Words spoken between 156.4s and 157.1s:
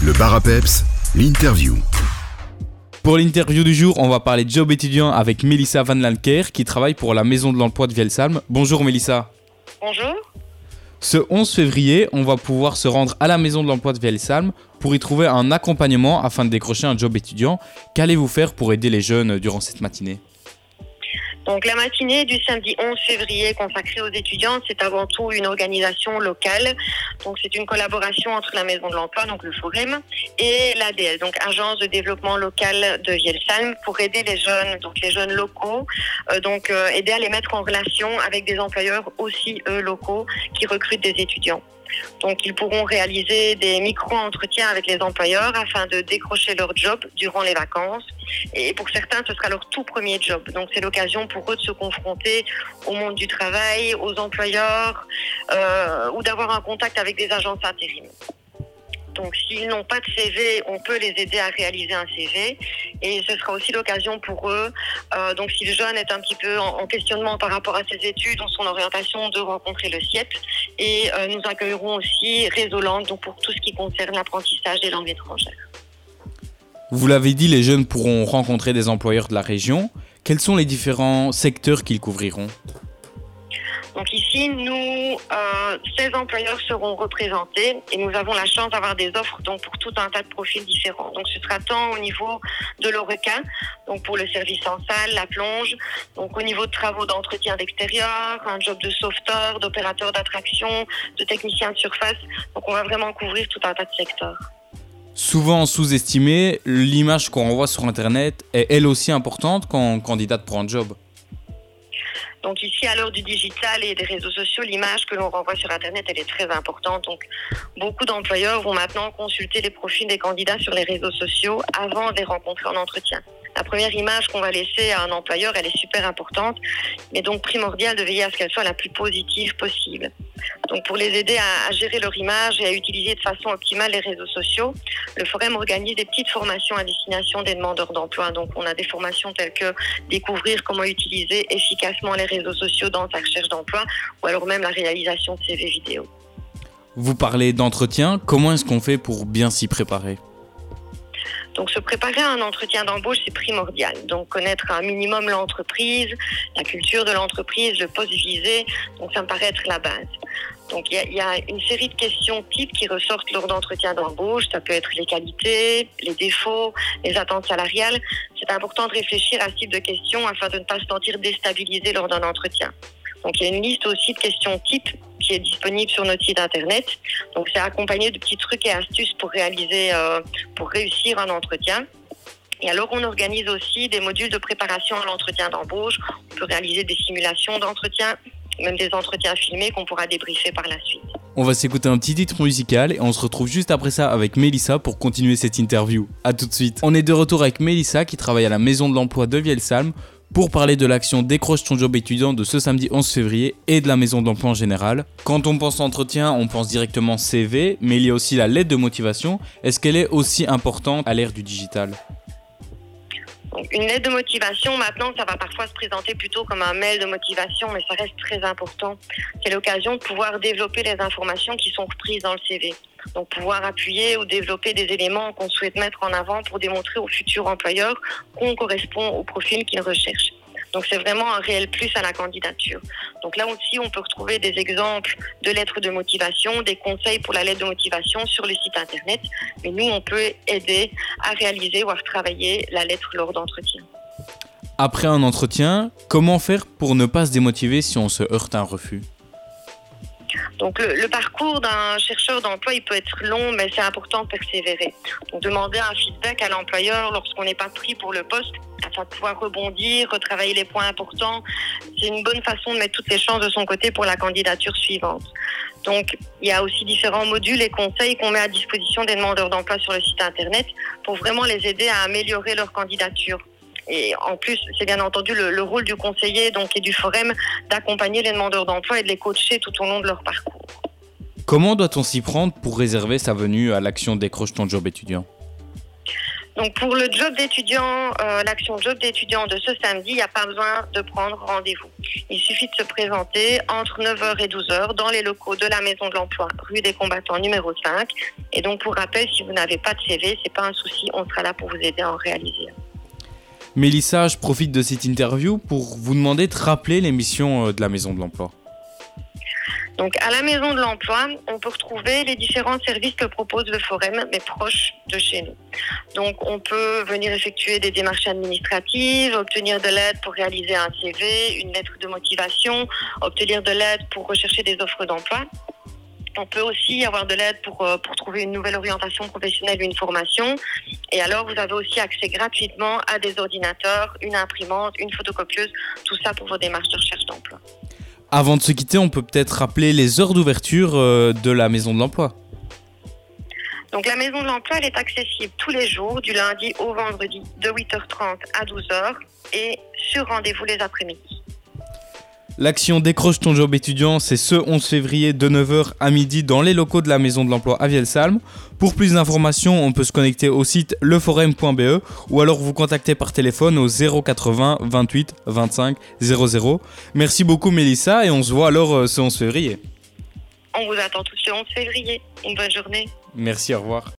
la culture de